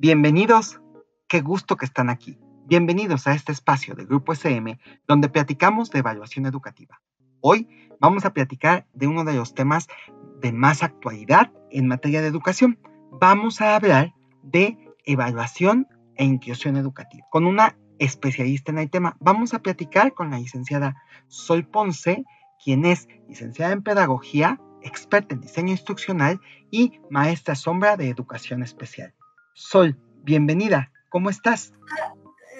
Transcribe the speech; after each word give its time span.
bienvenidos. 0.00 0.80
Qué 1.28 1.42
gusto 1.42 1.76
que 1.76 1.84
están 1.84 2.08
aquí. 2.08 2.38
Bienvenidos 2.64 3.26
a 3.26 3.34
este 3.34 3.52
espacio 3.52 3.94
de 3.94 4.06
Grupo 4.06 4.32
SM 4.32 4.78
donde 5.06 5.28
platicamos 5.28 5.90
de 5.90 5.98
evaluación 5.98 6.46
educativa. 6.46 7.02
Hoy 7.42 7.68
vamos 8.00 8.24
a 8.24 8.32
platicar 8.32 8.86
de 8.94 9.06
uno 9.06 9.24
de 9.24 9.34
los 9.34 9.52
temas 9.52 9.88
de 10.40 10.52
más 10.52 10.82
actualidad 10.82 11.52
en 11.70 11.86
materia 11.86 12.22
de 12.22 12.28
educación. 12.28 12.78
Vamos 13.12 13.60
a 13.60 13.76
hablar 13.76 14.14
de 14.42 14.78
evaluación 15.04 15.86
e 16.16 16.24
inclusión 16.24 16.78
educativa 16.78 17.26
con 17.30 17.44
una 17.44 17.76
especialista 17.98 18.72
en 18.72 18.78
el 18.78 18.88
tema. 18.88 19.18
Vamos 19.20 19.52
a 19.52 19.58
platicar 19.58 20.14
con 20.14 20.30
la 20.30 20.38
licenciada 20.38 20.96
Sol 21.28 21.66
Ponce, 21.66 22.24
quien 22.64 22.86
es 22.86 23.06
licenciada 23.28 23.74
en 23.74 23.82
pedagogía, 23.82 24.62
experta 24.80 25.34
en 25.34 25.42
diseño 25.42 25.72
instruccional 25.72 26.40
y 26.70 27.00
maestra 27.10 27.54
sombra 27.54 27.98
de 27.98 28.08
educación 28.08 28.62
especial. 28.62 29.12
Sol, 29.54 29.98
bienvenida, 30.22 30.90
¿cómo 31.08 31.30
estás? 31.30 31.72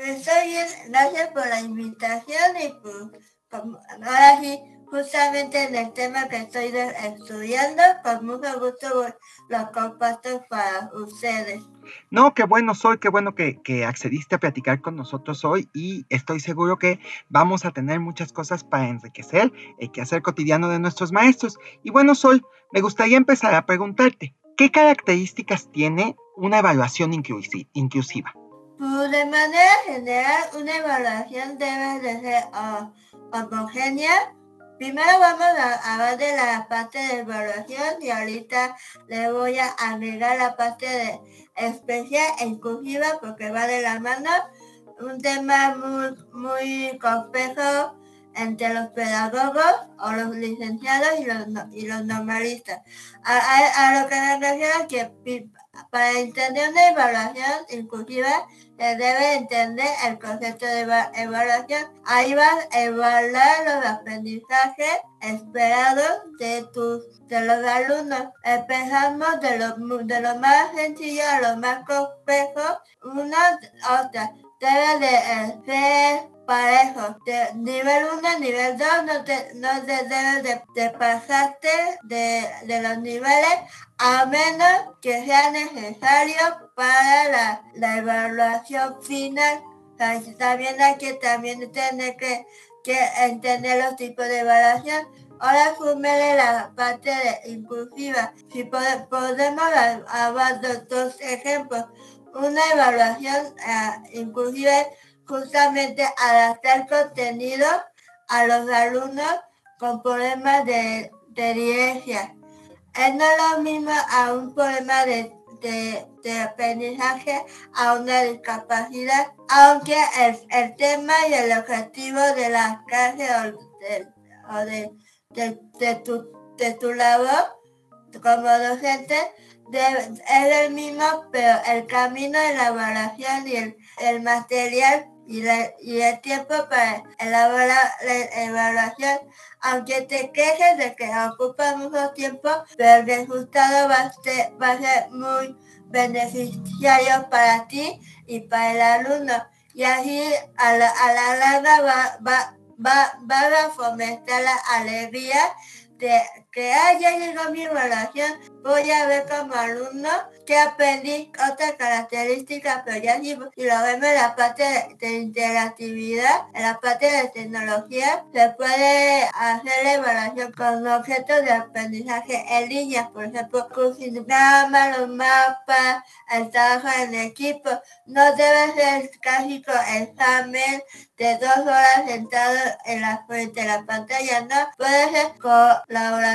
Estoy 0.04 0.48
bien, 0.48 0.66
gracias 0.88 1.28
por 1.28 1.46
la 1.46 1.60
invitación 1.60 2.56
y 2.62 2.72
pues, 2.82 3.36
ahora 3.52 4.40
sí, 4.40 4.58
justamente 4.86 5.64
en 5.64 5.76
el 5.76 5.92
tema 5.92 6.28
que 6.28 6.36
estoy 6.38 6.66
estudiando, 6.66 7.82
con 8.02 8.26
mucho 8.26 8.58
gusto 8.58 9.06
lo 9.48 9.72
comparto 9.72 10.44
para 10.48 10.90
ustedes. 10.94 11.62
No, 12.10 12.34
qué 12.34 12.44
bueno, 12.44 12.74
Sol, 12.74 12.98
qué 12.98 13.08
bueno 13.08 13.34
que, 13.34 13.60
que, 13.62 13.84
accediste 13.84 14.34
a 14.34 14.40
platicar 14.40 14.80
con 14.80 14.96
nosotros 14.96 15.44
hoy 15.44 15.68
y 15.72 16.04
estoy 16.08 16.40
seguro 16.40 16.78
que 16.78 17.00
vamos 17.28 17.64
a 17.64 17.70
tener 17.70 18.00
muchas 18.00 18.32
cosas 18.32 18.64
para 18.64 18.88
enriquecer 18.88 19.52
el 19.78 19.90
quehacer 19.92 20.22
cotidiano 20.22 20.68
de 20.68 20.78
nuestros 20.78 21.12
maestros. 21.12 21.58
Y 21.82 21.90
bueno, 21.90 22.14
Sol, 22.14 22.44
me 22.72 22.80
gustaría 22.80 23.16
empezar 23.16 23.54
a 23.54 23.66
preguntarte, 23.66 24.34
¿qué 24.56 24.70
características 24.70 25.70
tiene 25.70 26.16
una 26.36 26.58
evaluación 26.58 27.12
inclusiva? 27.12 28.34
Pues 28.78 29.10
de 29.10 29.24
manera 29.26 29.74
general, 29.84 30.42
una 30.58 30.76
evaluación 30.76 31.58
debe 31.58 32.00
de 32.00 32.20
ser 32.20 32.44
uh, 32.54 33.36
homogénea. 33.36 34.34
Primero 34.78 35.18
vamos 35.18 35.42
a 35.42 35.92
hablar 35.92 36.16
de 36.16 36.34
la 36.34 36.66
parte 36.66 36.98
de 36.98 37.18
evaluación 37.18 38.00
y 38.00 38.08
ahorita 38.08 38.76
le 39.08 39.30
voy 39.30 39.58
a 39.58 39.66
agregar 39.66 40.38
la 40.38 40.56
parte 40.56 40.86
de 40.86 41.20
especial 41.56 42.26
e 42.40 42.46
inclusiva 42.46 43.18
porque 43.20 43.50
va 43.50 43.66
de 43.66 43.82
la 43.82 44.00
mano. 44.00 44.30
Un 45.00 45.20
tema 45.20 45.76
muy, 45.76 46.16
muy 46.32 46.98
complejo 46.98 47.99
entre 48.34 48.72
los 48.74 48.88
pedagogos 48.88 49.74
o 49.98 50.12
los 50.12 50.34
licenciados 50.36 51.20
y 51.20 51.24
los, 51.24 51.46
y 51.72 51.86
los 51.86 52.04
normalistas. 52.04 52.80
A, 53.24 54.00
lo 54.00 54.08
que 54.08 54.14
me 54.14 54.38
refiero 54.38 54.88
que 54.88 55.50
para 55.90 56.12
entender 56.12 56.70
una 56.70 56.88
evaluación 56.90 57.66
inclusiva 57.70 58.46
se 58.78 58.96
debe 58.96 59.34
entender 59.34 59.88
el 60.06 60.18
concepto 60.18 60.66
de 60.66 60.80
evaluación. 61.14 61.92
Ahí 62.04 62.34
vas 62.34 62.66
a 62.72 62.80
evaluar 62.82 63.64
los 63.64 63.86
aprendizajes 63.86 64.98
esperados 65.20 66.22
de, 66.38 66.66
tus, 66.72 67.26
de 67.26 67.40
los 67.42 67.64
alumnos. 67.64 68.28
Empezamos 68.42 69.40
de 69.40 69.58
lo, 69.58 69.98
de 70.04 70.20
lo 70.20 70.36
más 70.36 70.74
sencillo 70.74 71.22
a 71.30 71.40
lo 71.40 71.56
más 71.58 71.84
complejo. 71.84 72.80
Una 73.02 73.58
otra 74.00 74.32
debe 74.60 74.98
de 74.98 75.64
ser 75.64 76.30
parejo. 76.46 77.16
Nivel 77.54 78.06
1 78.18 78.38
nivel 78.40 78.76
2 78.76 78.88
no, 79.06 79.24
te, 79.24 79.54
no 79.54 79.68
debes 79.82 80.42
de, 80.42 80.62
de, 80.74 80.90
pasarte 80.90 81.68
de, 82.02 82.44
de 82.64 82.82
los 82.82 82.98
niveles 82.98 83.56
a 83.98 84.26
menos 84.26 84.96
que 85.00 85.24
sea 85.24 85.50
necesario 85.50 86.40
para 86.74 87.28
la, 87.28 87.62
la 87.74 87.98
evaluación 87.98 89.00
final. 89.02 89.62
también 90.38 90.80
hay 90.80 90.96
que 90.96 91.14
también 91.14 91.70
tener 91.70 92.16
que, 92.16 92.44
que 92.82 92.98
entender 93.18 93.84
los 93.84 93.96
tipos 93.96 94.26
de 94.26 94.40
evaluación. 94.40 95.06
Ahora 95.38 95.74
súmele 95.76 96.36
la 96.36 96.72
parte 96.74 97.10
de 97.10 97.50
inclusiva. 97.52 98.34
Si 98.52 98.64
podemos 98.64 99.68
hablar 100.08 100.60
de 100.60 100.80
dos 100.80 101.14
ejemplos. 101.20 101.84
Una 102.34 102.60
evaluación 102.72 103.54
inclusiva 104.12 104.80
es 104.80 104.86
justamente 105.26 106.06
adaptar 106.18 106.88
contenido 106.88 107.66
a 108.28 108.46
los 108.46 108.68
alumnos 108.70 109.40
con 109.78 110.02
problemas 110.02 110.64
de, 110.64 111.10
de 111.28 111.54
dirección 111.54 112.40
es 112.94 113.14
no 113.14 113.24
lo 113.36 113.62
mismo 113.62 113.92
a 114.10 114.32
un 114.32 114.54
problema 114.54 115.04
de, 115.04 115.32
aprendizaje 116.42 117.44
a 117.74 117.94
una 117.94 118.22
discapacidad, 118.22 119.32
aunque 119.48 119.96
el, 120.20 120.38
el, 120.50 120.76
tema 120.76 121.12
y 121.28 121.34
el 121.34 121.58
objetivo 121.58 122.20
de 122.34 122.48
la 122.48 122.82
clase 122.86 123.28
o, 124.50 124.56
de, 124.64 124.90
de, 125.30 125.94
tu, 125.96 126.30
de 126.56 126.74
tu 126.74 126.92
labor 126.94 127.58
como 128.22 128.48
docente 128.48 129.16
es 129.72 130.64
el 130.66 130.72
mismo, 130.72 131.24
pero 131.32 131.58
el 131.66 131.86
camino 131.86 132.38
de 132.38 132.54
la 132.54 132.68
evaluación 132.68 133.48
y 133.48 133.56
el, 134.04 134.22
material 134.22 135.06
y, 135.26 135.42
y, 135.80 136.00
el 136.00 136.20
tiempo 136.20 136.54
para 136.68 137.02
elaborar 137.18 137.90
la 138.04 138.44
evaluación, 138.44 139.18
aunque 139.60 140.02
te 140.02 140.32
quejes 140.32 140.78
de 140.78 140.94
que 140.96 141.10
ocupa 141.32 141.76
mucho 141.76 142.10
tiempo, 142.12 142.48
pero 142.76 143.00
el 143.00 143.06
resultado 143.06 143.88
va 143.88 143.96
a 143.96 144.12
ser, 144.22 144.52
va 144.60 144.70
a 144.72 144.78
ser 144.78 145.10
muy 145.10 145.56
beneficiario 145.86 147.28
para 147.30 147.66
ti 147.68 148.00
y 148.26 148.40
para 148.40 148.72
el 148.72 148.80
alumno. 148.80 149.34
Y 149.74 149.84
así 149.84 150.22
a 150.56 150.72
la, 150.76 150.90
a 150.90 151.12
la 151.12 151.36
larga 151.36 151.80
va, 151.82 152.18
va, 152.26 152.56
va, 152.84 153.18
va 153.30 153.66
a 153.66 153.70
fomentar 153.70 154.42
la 154.42 154.56
alegría 154.74 155.40
de 156.00 156.20
que 156.52 156.72
haya 156.72 157.16
llegado 157.16 157.52
mi 157.52 157.62
evaluación, 157.62 158.32
voy 158.62 158.90
a 158.90 159.06
ver 159.06 159.26
como 159.28 159.54
alumno 159.54 160.08
que 160.44 160.58
aprendí 160.58 161.30
otra 161.34 161.76
característica, 161.76 162.82
pero 162.84 162.98
ya 162.98 163.20
si, 163.20 163.34
lo 163.34 163.46
vemos 163.54 164.08
en 164.08 164.14
la 164.14 164.34
parte 164.34 164.96
de, 164.98 165.12
interactividad, 165.12 166.48
en 166.54 166.62
la 166.62 166.80
parte 166.80 167.06
de 167.06 167.28
tecnología, 167.28 168.24
se 168.32 168.48
puede 168.50 169.22
hacer 169.32 169.84
la 169.84 169.94
evaluación 169.94 170.52
con 170.52 170.86
objetos 170.88 171.44
de 171.44 171.52
aprendizaje 171.52 172.44
en 172.48 172.68
línea, 172.68 173.10
por 173.10 173.24
ejemplo, 173.24 173.68
crucigrama, 173.68 174.98
los 174.98 175.08
mapas, 175.08 176.02
el 176.32 176.50
trabajo 176.50 176.88
en 177.00 177.14
equipo. 177.14 177.70
No 178.06 178.34
debe 178.34 178.72
ser 178.74 179.10
casi 179.20 179.62
con 179.62 179.76
examen 179.76 180.82
de 181.16 181.38
dos 181.38 181.58
horas 181.58 182.06
sentado 182.06 182.58
en 182.86 183.02
la 183.02 183.24
frente 183.28 183.60
de 183.60 183.66
la 183.68 183.84
pantalla, 183.84 184.40
no, 184.40 184.70
puede 184.76 185.10
ser 185.12 185.32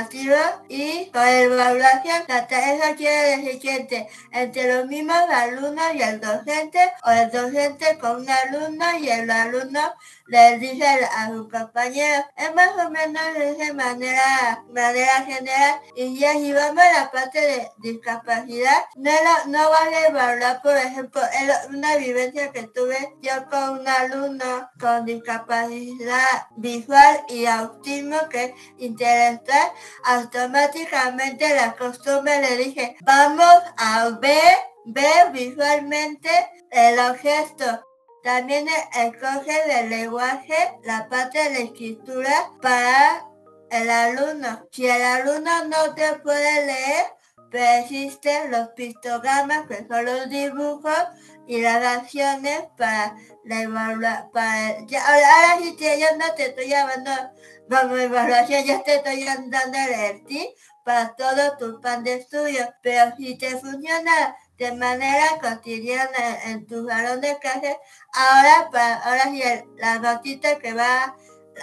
colaborativa 0.06 0.62
y 0.68 1.10
con 1.10 1.26
evaluación. 1.26 2.22
Eso 2.28 2.96
quiere 2.96 3.36
decir 3.36 3.86
que 3.86 4.08
entre, 4.32 4.74
los 4.74 4.86
mismos 4.86 5.16
alumnos 5.30 5.94
y 5.94 6.02
el 6.02 6.20
docente, 6.20 6.92
o 7.04 7.10
el 7.10 7.30
docente 7.30 7.98
con 7.98 8.22
un 8.22 8.30
alumno 8.30 8.98
y 8.98 9.08
el 9.08 9.30
alumno 9.30 9.94
le 10.28 10.58
dice 10.58 10.86
a 10.86 11.28
su 11.28 11.48
compañero. 11.48 12.24
Es 12.36 12.54
más 12.54 12.70
o 12.84 12.90
menos 12.90 13.22
de 13.34 13.50
esa 13.50 13.72
manera, 13.74 14.64
manera 14.70 15.22
general. 15.22 15.80
Y 15.94 16.18
ya 16.18 16.32
si 16.32 16.52
vamos 16.52 16.82
a 16.82 17.00
la 17.00 17.10
parte 17.10 17.40
de 17.40 17.70
discapacidad, 17.78 18.84
no, 18.96 19.10
no 19.46 19.70
va 19.70 19.78
a 19.78 20.06
evaluar, 20.06 20.62
por 20.62 20.76
ejemplo, 20.76 21.20
una 21.70 21.96
vivencia 21.96 22.52
que 22.52 22.64
tuve 22.68 23.16
yo 23.20 23.32
con 23.50 23.80
un 23.80 23.88
alumno 23.88 24.70
con 24.80 25.04
discapacidad 25.04 26.48
visual 26.56 27.24
y 27.28 27.46
autismo 27.46 28.28
que 28.28 28.44
es 28.44 28.52
intelectual, 28.78 29.72
automáticamente 30.04 31.54
la 31.54 31.74
costumbre 31.74 32.40
le 32.40 32.56
dije, 32.56 32.96
vamos 33.02 33.62
a 33.76 34.10
ver, 34.20 34.56
ver 34.84 35.32
visualmente 35.32 36.30
el 36.70 36.98
objeto. 36.98 37.86
También 38.26 38.66
escoge 38.92 39.68
del 39.68 39.88
lenguaje 39.88 40.56
la 40.82 41.08
parte 41.08 41.38
de 41.38 41.50
la 41.50 41.58
escritura 41.60 42.50
para 42.60 43.24
el 43.70 43.88
alumno. 43.88 44.66
Si 44.72 44.84
el 44.84 45.00
alumno 45.00 45.66
no 45.66 45.94
te 45.94 46.12
puede 46.24 46.66
leer, 46.66 47.04
pero 47.52 47.84
existen 47.84 48.50
los 48.50 48.70
pistogramas, 48.70 49.68
que 49.68 49.86
son 49.86 50.06
los 50.06 50.28
dibujos, 50.28 51.04
y 51.46 51.62
las 51.62 51.98
acciones 51.98 52.62
para 52.76 53.14
la 53.44 53.62
evaluación. 53.62 54.32
ahora, 54.34 55.58
sí, 55.60 55.76
yo 55.78 56.16
no 56.18 56.34
te 56.34 56.46
estoy 56.46 56.68
llamando 56.68 57.12
como 57.70 57.96
evaluación, 57.96 58.64
ya 58.64 58.82
te 58.82 58.96
estoy 58.96 59.22
dando 59.22 59.56
el 59.88 60.24
ti 60.24 60.52
para 60.84 61.14
todo 61.14 61.56
tu 61.58 61.80
plan 61.80 62.02
de 62.02 62.14
estudio, 62.14 62.74
pero 62.82 63.14
si 63.16 63.38
te 63.38 63.50
funciona 63.58 64.36
de 64.58 64.72
manera 64.72 65.38
cotidiana 65.40 66.42
en 66.44 66.66
tu 66.66 66.86
salón 66.86 67.20
de 67.20 67.38
clase, 67.38 67.76
ahora, 68.12 68.70
para, 68.70 68.96
ahora 68.96 69.24
sí, 69.24 69.42
la 69.76 69.98
notita 69.98 70.58
que 70.58 70.72
va, 70.72 71.14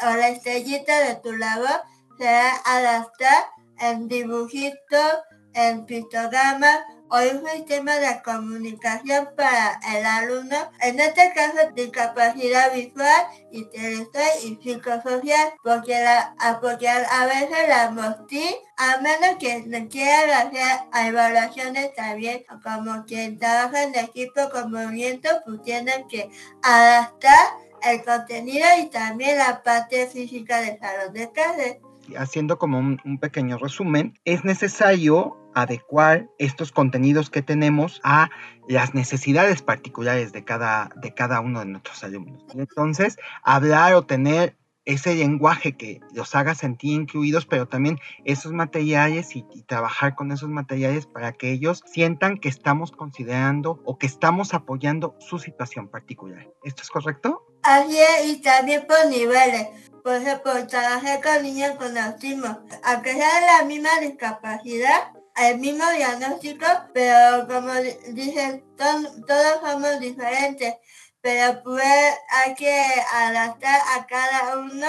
o 0.04 0.16
la 0.16 0.30
estrellita 0.30 1.00
de 1.02 1.16
tu 1.16 1.34
labor, 1.34 1.82
será 2.18 2.56
adaptar 2.66 3.46
en 3.80 4.08
dibujitos, 4.08 5.14
en 5.54 5.86
pictogramas 5.86 6.80
o 7.14 7.18
un 7.18 7.46
sistema 7.48 7.94
de 7.98 8.24
comunicación 8.24 9.30
para 9.38 9.80
el 9.96 10.04
alumno, 10.04 10.58
en 10.82 11.00
este 11.00 11.32
caso 11.36 11.72
discapacidad 11.76 12.74
visual, 12.74 13.28
intelectual 13.52 14.30
y 14.44 14.56
psicosocial, 14.56 15.54
porque, 15.64 16.02
la, 16.02 16.36
porque 16.60 16.90
a 16.90 17.26
veces 17.28 17.70
la 17.70 17.92
MOSTI, 17.92 18.56
a 18.78 19.00
menos 19.02 19.38
que 19.40 19.62
no 19.68 19.88
quiera 19.90 20.40
hacer 20.40 21.08
evaluaciones 21.08 21.94
también, 21.94 22.46
como 22.64 23.06
quien 23.06 23.38
trabaja 23.38 23.84
en 23.84 23.94
equipo 23.94 24.50
con 24.52 24.72
movimiento, 24.72 25.30
pues 25.46 25.62
tienen 25.62 26.08
que 26.08 26.32
adaptar 26.64 27.46
el 27.84 28.04
contenido 28.04 28.66
y 28.82 28.88
también 28.88 29.38
la 29.38 29.62
parte 29.62 30.08
física 30.08 30.62
del 30.62 30.80
salón 30.80 31.14
de 31.14 31.32
clases 31.32 31.78
haciendo 32.18 32.58
como 32.58 32.80
un, 32.80 33.18
pequeño 33.20 33.58
resumen, 33.58 34.20
es 34.26 34.44
necesario 34.44 35.38
adecuar 35.56 36.30
estos 36.38 36.72
contenidos 36.72 37.30
que 37.30 37.42
tenemos 37.42 38.02
a 38.04 38.30
las 38.68 38.94
necesidades 38.94 39.62
particulares 39.62 40.32
de 40.32 40.44
cada, 40.44 40.90
de 40.96 41.14
cada 41.14 41.42
uno 41.42 41.60
de 41.60 41.66
nuestros 41.66 42.04
alumnos. 42.04 42.44
Y 42.54 42.60
entonces, 42.60 43.18
hablar 43.44 43.94
o 43.94 44.04
tener 44.04 44.56
ese 44.86 45.16
lenguaje 45.16 45.78
que 45.78 46.02
los 46.14 46.36
haga 46.36 46.56
sentir 46.56 46.92
incluidos, 46.94 47.46
pero 47.46 47.68
también 47.68 48.00
esos 48.26 48.52
materiales 48.52 49.36
y, 49.36 49.44
trabajar 49.66 50.16
con 50.16 50.32
esos 50.32 50.50
materiales 50.50 51.06
para 51.06 51.32
que 51.32 51.52
ellos 51.52 51.84
sientan 51.86 52.38
que 52.38 52.50
estamos 52.50 52.92
considerando 52.92 53.82
o 53.86 53.98
que 53.98 54.08
estamos 54.08 54.54
apoyando 54.54 55.16
su 55.20 55.40
situación 55.40 55.88
particular. 55.88 56.50
¿Esto 56.64 56.82
es 56.82 56.90
correcto? 56.90 57.46
Así 57.64 57.98
es, 57.98 58.26
y 58.28 58.42
también 58.42 58.86
por 58.86 59.10
niveles. 59.10 59.70
Por 60.04 60.16
ejemplo, 60.16 60.52
trabajar 60.68 61.22
con 61.22 61.44
niños 61.44 61.72
con 61.78 61.98
autismo, 61.98 62.60
aunque 62.84 63.14
sea 63.14 63.60
la 63.60 63.66
misma 63.66 63.90
discapacidad, 64.02 65.13
el 65.36 65.60
mismo 65.60 65.84
diagnóstico, 65.92 66.66
pero 66.94 67.48
como 67.48 67.74
dicen, 68.14 68.64
todos 68.78 69.60
somos 69.62 70.00
diferentes 70.00 70.76
pero 71.24 71.64
pues 71.64 71.86
hay 72.30 72.54
que 72.54 72.84
adaptar 73.16 73.80
a 73.98 74.06
cada 74.06 74.60
uno. 74.60 74.86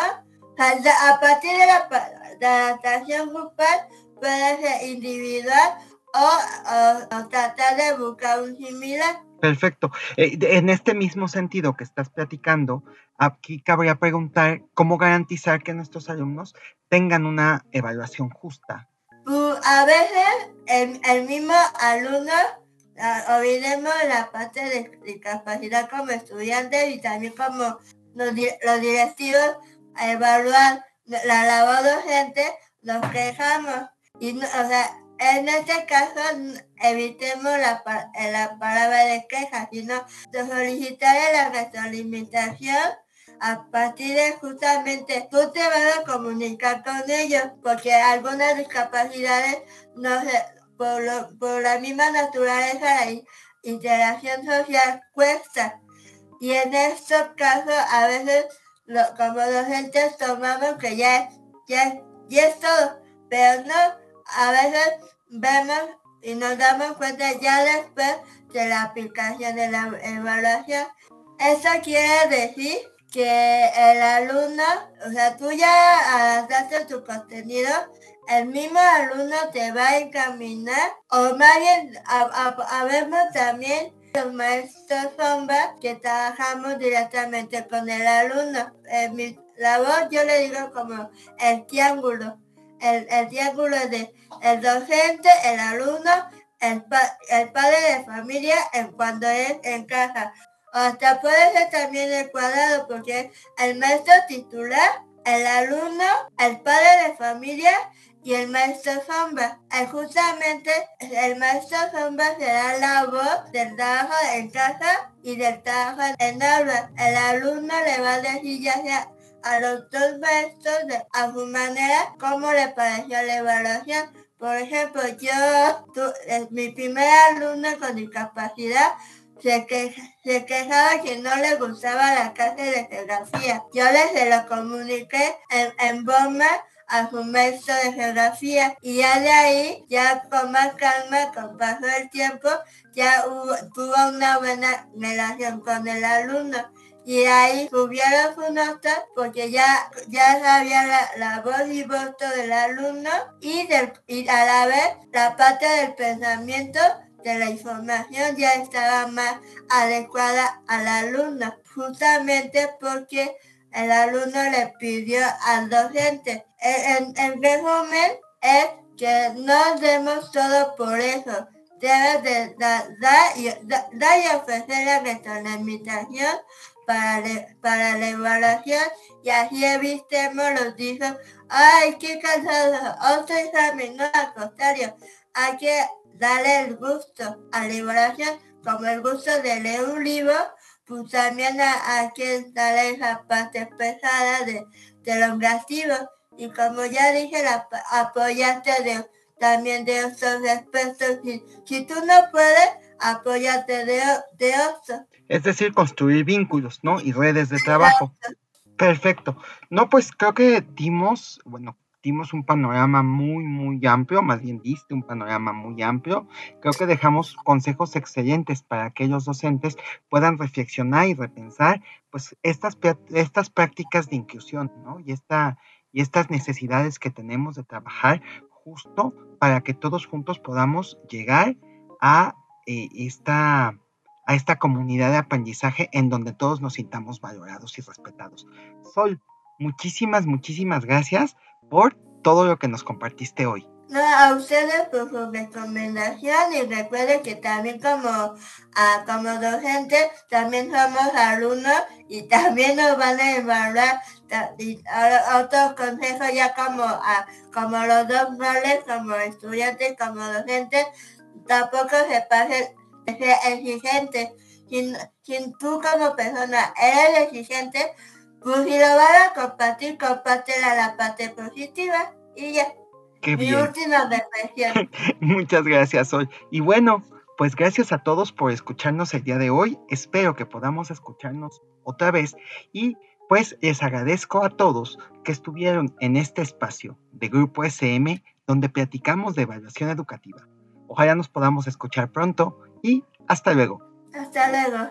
A 0.58 1.20
partir 1.20 1.52
de 1.52 1.66
la, 1.66 2.68
adaptación 2.68 3.30
grupal 3.30 3.88
puede 4.20 4.60
ser 4.60 4.88
individual 4.88 5.78
o, 6.12 7.28
tratar 7.28 7.76
de 7.76 7.96
buscar 7.96 8.42
un 8.42 8.56
similar. 8.56 9.22
Perfecto. 9.40 9.92
Eh, 10.16 10.36
en 10.40 10.70
este 10.70 10.94
mismo 10.94 11.28
sentido 11.28 11.76
que 11.76 11.84
estás 11.84 12.08
platicando, 12.08 12.82
aquí 13.16 13.62
cabría 13.62 13.96
preguntar 13.96 14.62
cómo 14.74 14.98
garantizar 14.98 15.62
que 15.62 15.74
nuestros 15.74 16.10
alumnos 16.10 16.54
tengan 16.88 17.26
una 17.26 17.64
evaluación 17.70 18.30
justa. 18.30 18.88
A 19.64 19.84
veces 19.84 20.52
el, 20.66 21.00
el 21.04 21.24
mismo 21.26 21.54
alumno 21.80 22.32
Ah, 22.96 23.38
olvidemos 23.38 23.92
la 24.06 24.30
parte 24.30 24.60
de 24.60 24.98
discapacidad 25.04 25.90
como 25.90 26.10
estudiantes 26.10 26.94
y 26.94 27.00
también 27.00 27.32
como 27.32 27.78
los, 28.14 28.34
directivos 28.80 29.56
a 29.96 30.12
evaluar 30.12 30.84
la 31.06 31.44
labor 31.44 31.82
docente, 31.82 32.44
nos 32.82 33.04
quejamos. 33.10 33.90
Y, 34.20 34.38
o 34.38 34.68
sea, 34.68 34.96
en 35.18 35.48
este 35.48 35.86
caso, 35.86 36.20
evitemos 36.76 37.58
la, 37.58 37.82
la 38.30 38.56
palabra 38.60 39.04
de 39.06 39.26
queja, 39.28 39.68
sino 39.72 40.04
solicitar 40.32 41.16
la 41.32 41.48
retroalimentación 41.48 42.78
a 43.46 43.66
partir 43.70 44.16
de 44.16 44.32
justamente 44.40 45.28
tú 45.30 45.36
te 45.52 45.60
vas 45.60 45.98
a 45.98 46.02
comunicar 46.10 46.82
con 46.82 47.02
ellos, 47.10 47.42
porque 47.62 47.92
algunas 47.92 48.56
discapacidades 48.56 49.58
no 49.94 50.18
se, 50.22 50.46
por, 50.78 51.02
por 51.38 51.60
la 51.60 51.78
misma 51.78 52.10
naturaleza 52.10 53.04
la 53.04 53.20
interacción 53.62 54.46
social 54.46 55.02
cuesta. 55.12 55.78
Y 56.40 56.52
en 56.52 56.72
estos 56.72 57.22
casos 57.36 57.74
a 57.90 58.06
veces 58.06 58.46
como 59.18 59.40
docentes 59.40 60.16
tomamos 60.16 60.78
que 60.78 60.96
ya, 60.96 61.28
ya, 61.68 62.00
ya 62.28 62.46
es 62.46 62.58
todo, 62.60 63.02
pero 63.28 63.62
no, 63.64 63.74
a 64.38 64.50
veces 64.52 64.88
vemos 65.28 65.82
y 66.22 66.34
nos 66.34 66.56
damos 66.56 66.96
cuenta 66.96 67.30
ya 67.38 67.62
después 67.62 68.16
de 68.54 68.68
la 68.68 68.84
aplicación 68.84 69.54
de 69.54 69.70
la 69.70 69.92
evaluación. 70.02 70.86
Eso 71.38 71.68
quiere 71.82 72.28
decir 72.30 72.93
que 73.14 73.70
el 73.76 74.02
alumno, 74.02 74.64
o 75.06 75.10
sea, 75.10 75.36
tú 75.36 75.50
ya 75.52 76.36
adaptaste 76.36 76.84
tu 76.84 77.02
contenido 77.04 77.70
el 78.28 78.46
mismo 78.46 78.78
alumno 78.78 79.36
te 79.52 79.70
va 79.72 79.88
a 79.88 79.98
encaminar 79.98 80.92
o 81.10 81.36
más 81.36 81.58
bien 81.58 81.92
habemos 82.06 83.20
también 83.34 83.92
los 84.14 84.32
maestros 84.32 85.10
sombra 85.18 85.74
que 85.80 85.96
trabajamos 85.96 86.78
directamente 86.78 87.66
con 87.66 87.88
el 87.88 88.06
alumno. 88.06 88.72
En 88.86 89.14
mi 89.14 89.38
labor 89.56 90.08
yo 90.10 90.24
le 90.24 90.48
digo 90.48 90.70
como 90.72 91.10
el 91.38 91.66
triángulo. 91.66 92.38
El, 92.80 93.06
el 93.10 93.28
triángulo 93.28 93.76
de 93.88 94.14
el 94.42 94.60
docente, 94.60 95.28
el 95.44 95.58
alumno, 95.58 96.10
el, 96.60 96.82
padre 97.52 97.80
de 97.80 98.04
familia 98.04 98.56
cuando 98.96 99.26
es 99.28 99.58
en 99.64 99.84
casa. 99.84 100.32
Hasta 100.74 101.20
puede 101.20 101.52
ser 101.52 101.70
también 101.70 102.12
el 102.12 102.32
cuadrado 102.32 102.88
porque 102.88 103.30
el 103.58 103.78
maestro 103.78 104.12
titular, 104.26 105.04
el 105.24 105.46
alumno, 105.46 106.04
el 106.36 106.60
padre 106.62 107.06
de 107.06 107.16
familia 107.16 107.70
y 108.24 108.34
el 108.34 108.48
maestro 108.48 108.94
sombra. 109.06 109.60
Eh, 109.70 109.86
justamente 109.86 110.72
el 110.98 111.36
maestro 111.36 111.78
sombra 111.92 112.36
será 112.36 112.76
la 112.78 113.04
voz 113.04 113.52
del 113.52 113.76
trabajo 113.76 114.14
en 114.32 114.50
casa 114.50 115.12
y 115.22 115.36
del 115.36 115.62
trabajo 115.62 116.12
en 116.18 116.42
aula. 116.42 116.90
El 116.98 117.16
alumno 117.18 117.74
le 117.84 118.00
va 118.00 118.14
a 118.14 118.20
decir 118.20 118.60
ya 118.60 118.72
sea 118.82 119.08
a 119.44 119.60
los 119.60 119.88
dos 119.90 120.18
maestros 120.18 120.88
de, 120.88 121.06
a 121.12 121.32
su 121.32 121.46
manera 121.46 122.16
cómo 122.18 122.50
le 122.52 122.66
pareció 122.70 123.22
la 123.22 123.36
evaluación. 123.36 124.10
Por 124.38 124.56
ejemplo, 124.56 125.02
yo, 125.20 126.48
mi 126.50 126.70
primera 126.70 127.26
alumna 127.28 127.76
con 127.78 127.94
discapacidad, 127.94 128.94
se, 129.40 129.66
que, 129.66 129.94
se 130.22 130.44
quejaba 130.44 131.02
que 131.02 131.18
no 131.18 131.34
le 131.36 131.56
gustaba 131.56 132.14
la 132.14 132.32
clase 132.32 132.62
de 132.62 132.86
geografía. 132.86 133.64
Yo 133.72 133.84
les 133.90 134.10
se 134.12 134.30
lo 134.30 134.46
comuniqué 134.46 135.36
en, 135.50 135.72
en 135.78 136.04
Bomba 136.04 136.64
a 136.86 137.08
su 137.10 137.24
maestro 137.24 137.74
de 137.76 137.92
geografía 137.92 138.76
y 138.82 138.96
ya 138.96 139.18
de 139.20 139.30
ahí, 139.30 139.84
ya 139.88 140.22
con 140.30 140.52
más 140.52 140.74
calma, 140.74 141.32
con 141.32 141.56
paso 141.56 141.86
del 141.86 142.10
tiempo, 142.10 142.48
ya 142.94 143.24
tuvo 143.74 143.94
una 144.08 144.38
buena 144.38 144.88
relación 144.94 145.60
con 145.60 145.88
el 145.88 146.04
alumno 146.04 146.58
y 147.06 147.24
ahí 147.24 147.68
subieron 147.68 148.34
su 148.34 148.52
nota 148.52 149.04
porque 149.14 149.50
ya, 149.50 149.90
ya 150.08 150.40
sabía 150.40 151.10
la, 151.16 151.40
voz 151.40 151.68
y 151.68 151.84
voto 151.84 152.28
del 152.34 152.52
alumno 152.52 153.10
y, 153.40 153.66
del, 153.66 153.92
y 154.06 154.26
a 154.28 154.44
la 154.46 154.66
vez 154.66 154.96
la 155.12 155.36
parte 155.36 155.66
del 155.66 155.94
pensamiento 155.94 156.80
de 157.24 157.38
la 157.38 157.50
información 157.50 158.36
ya 158.36 158.52
estaba 158.54 159.06
más 159.06 159.36
adecuada 159.70 160.62
al 160.68 160.86
alumno, 160.86 161.54
justamente 161.74 162.68
porque 162.78 163.36
el 163.72 163.90
alumno 163.90 164.42
le 164.50 164.74
pidió 164.78 165.20
al 165.46 165.68
docente. 165.68 166.46
En, 166.60 167.42
resumen, 167.42 168.12
es 168.40 168.66
que 168.96 169.32
no 169.36 169.80
demos 169.80 170.30
todo 170.30 170.76
por 170.76 171.00
eso. 171.00 171.48
Debe 171.80 172.22
de 172.22 172.54
dar 173.00 173.36
y, 173.36 173.48
ofrecer 174.36 174.86
la 174.86 175.00
retroalimentación 175.00 176.36
para, 176.86 177.48
para 177.60 177.98
la 177.98 178.08
evaluación 178.10 178.84
y 179.22 179.30
así 179.30 179.64
evitemos 179.64 180.44
los 180.60 180.76
dichos, 180.76 181.14
ay, 181.48 181.96
qué 181.98 182.20
cansado, 182.20 182.96
otro 183.20 183.36
examen, 183.36 183.96
no 183.96 184.04
al 184.12 184.34
contrario, 184.34 184.96
hay 185.34 185.56
que 185.56 185.84
darle 186.14 186.60
el 186.62 186.76
gusto 186.76 187.48
a 187.52 187.66
la 187.66 187.74
evaluación 187.74 188.38
como 188.62 188.86
el 188.86 189.02
gusto 189.02 189.30
de 189.42 189.60
leer 189.60 189.84
un 189.84 190.02
libro 190.02 190.34
pues 190.86 191.10
también 191.10 191.56
hay 191.60 192.10
que 192.14 192.44
darle 192.52 192.90
esa 192.90 193.22
parte 193.26 193.66
pesada 193.78 194.44
de, 194.44 194.66
de 195.02 195.28
los 195.28 195.38
Y 196.36 196.48
como 196.50 196.84
ya 196.84 197.12
dije, 197.12 197.42
la, 197.42 197.66
apoyarte 197.90 198.70
de, 198.82 199.06
también 199.38 199.84
de 199.84 200.04
otros 200.04 200.42
expertos. 200.44 201.20
Si, 201.24 201.42
si 201.64 201.86
tú 201.86 201.94
no 201.94 202.30
puedes, 202.30 202.70
apóyate 203.00 203.84
de, 203.86 204.02
de 204.38 204.52
otros. 204.68 205.00
Es 205.28 205.42
decir, 205.42 205.72
construir 205.72 206.24
vínculos, 206.24 206.80
¿no? 206.82 207.00
Y 207.00 207.12
redes 207.12 207.48
de 207.48 207.58
trabajo. 207.58 208.12
Perfecto. 208.76 209.38
No, 209.70 209.88
pues 209.88 210.10
creo 210.12 210.34
que 210.34 210.60
dimos, 210.60 211.40
bueno, 211.44 211.78
dimos 212.04 212.34
un 212.34 212.44
panorama 212.44 213.02
muy, 213.02 213.42
muy 213.42 213.84
amplio, 213.86 214.22
más 214.22 214.42
bien 214.42 214.60
diste 214.60 214.94
un 214.94 215.02
panorama 215.02 215.52
muy 215.52 215.82
amplio. 215.82 216.28
Creo 216.60 216.74
que 216.74 216.86
dejamos 216.86 217.34
consejos 217.34 217.96
excelentes 217.96 218.62
para 218.62 218.90
que 218.90 219.04
aquellos 219.04 219.24
docentes 219.24 219.76
puedan 220.10 220.38
reflexionar 220.38 221.08
y 221.08 221.14
repensar, 221.14 221.82
pues, 222.10 222.36
estas, 222.42 222.78
estas 223.10 223.50
prácticas 223.50 224.08
de 224.08 224.16
inclusión, 224.16 224.70
¿no? 224.84 225.00
Y, 225.00 225.12
esta, 225.12 225.58
y 225.92 226.02
estas 226.02 226.30
necesidades 226.30 226.98
que 226.98 227.10
tenemos 227.10 227.56
de 227.56 227.64
trabajar 227.64 228.22
justo 228.50 229.14
para 229.40 229.62
que 229.62 229.74
todos 229.74 230.06
juntos 230.06 230.38
podamos 230.38 230.98
llegar 231.08 231.56
a 232.00 232.36
eh, 232.66 232.88
esta 232.94 233.78
a 234.26 234.34
esta 234.34 234.56
comunidad 234.56 235.10
de 235.10 235.18
aprendizaje 235.18 235.90
en 235.92 236.08
donde 236.08 236.32
todos 236.32 236.62
nos 236.62 236.74
sintamos 236.74 237.20
valorados 237.20 237.78
y 237.78 237.82
respetados. 237.82 238.46
Sol, 238.94 239.20
muchísimas, 239.58 240.26
muchísimas 240.26 240.84
gracias 240.84 241.36
por 241.70 241.96
todo 242.22 242.44
lo 242.46 242.58
que 242.58 242.68
nos 242.68 242.82
compartiste 242.82 243.46
hoy. 243.46 243.66
No, 243.88 244.00
a 244.00 244.34
ustedes 244.34 244.88
por 244.88 245.10
su 245.10 245.30
recomendación 245.30 246.52
y 246.54 246.62
recuerden 246.62 247.22
que 247.22 247.36
también 247.36 247.78
como, 247.78 248.34
ah, 248.74 249.04
como 249.06 249.28
docentes 249.38 250.08
también 250.30 250.72
somos 250.72 251.14
alumnos 251.14 251.82
y 252.08 252.22
también 252.22 252.76
nos 252.76 252.96
van 252.96 253.20
a 253.20 253.36
evaluar 253.36 254.00
y, 254.58 254.82
otros 255.36 255.74
consejos 255.74 256.32
ya 256.32 256.54
como, 256.54 256.82
ah, 256.82 257.26
como 257.52 257.76
los 257.84 258.08
dos 258.08 258.38
roles, 258.38 258.80
como 258.86 259.14
estudiantes, 259.16 259.94
como 259.98 260.24
docentes, 260.24 260.86
tampoco 261.46 261.94
se 262.08 262.22
pasen 262.28 262.74
ser 263.06 263.36
exigente. 263.52 264.34
Si, 264.68 264.94
si 265.22 265.52
tú 265.60 265.80
como 265.80 266.16
persona 266.16 266.72
eres 266.80 267.28
exigente, 267.28 267.94
pues 268.44 268.64
si 268.64 268.78
lo 268.78 268.96
vas 268.96 269.30
a 269.30 269.34
compartir, 269.34 269.98
compártela 269.98 270.74
la 270.74 270.96
parte 270.96 271.30
positiva 271.30 272.12
y 272.36 272.52
ya. 272.52 272.66
Qué 273.20 273.36
Mi 273.36 273.46
bien. 273.46 273.62
última 273.62 274.08
reflexión. 274.08 274.90
Muchas 275.20 275.64
gracias, 275.64 276.08
Sol. 276.08 276.28
Y 276.50 276.60
bueno, 276.60 277.02
pues 277.38 277.56
gracias 277.56 277.90
a 277.90 277.98
todos 277.98 278.32
por 278.32 278.52
escucharnos 278.52 279.14
el 279.14 279.24
día 279.24 279.38
de 279.38 279.50
hoy. 279.50 279.78
Espero 279.88 280.36
que 280.36 280.46
podamos 280.46 280.90
escucharnos 280.90 281.62
otra 281.84 282.10
vez 282.10 282.36
y 282.72 282.96
pues 283.28 283.56
les 283.62 283.82
agradezco 283.82 284.44
a 284.44 284.50
todos 284.50 284.98
que 285.24 285.32
estuvieron 285.32 285.96
en 286.00 286.16
este 286.16 286.42
espacio 286.42 286.98
de 287.12 287.28
Grupo 287.28 287.64
SM 287.64 288.22
donde 288.46 288.68
platicamos 288.68 289.34
de 289.34 289.42
evaluación 289.42 289.88
educativa. 289.88 290.46
Ojalá 290.86 291.14
nos 291.14 291.28
podamos 291.28 291.66
escuchar 291.66 292.12
pronto 292.12 292.60
y 292.82 293.04
hasta 293.26 293.54
luego. 293.54 293.80
Hasta 294.12 294.50
luego. 294.50 294.90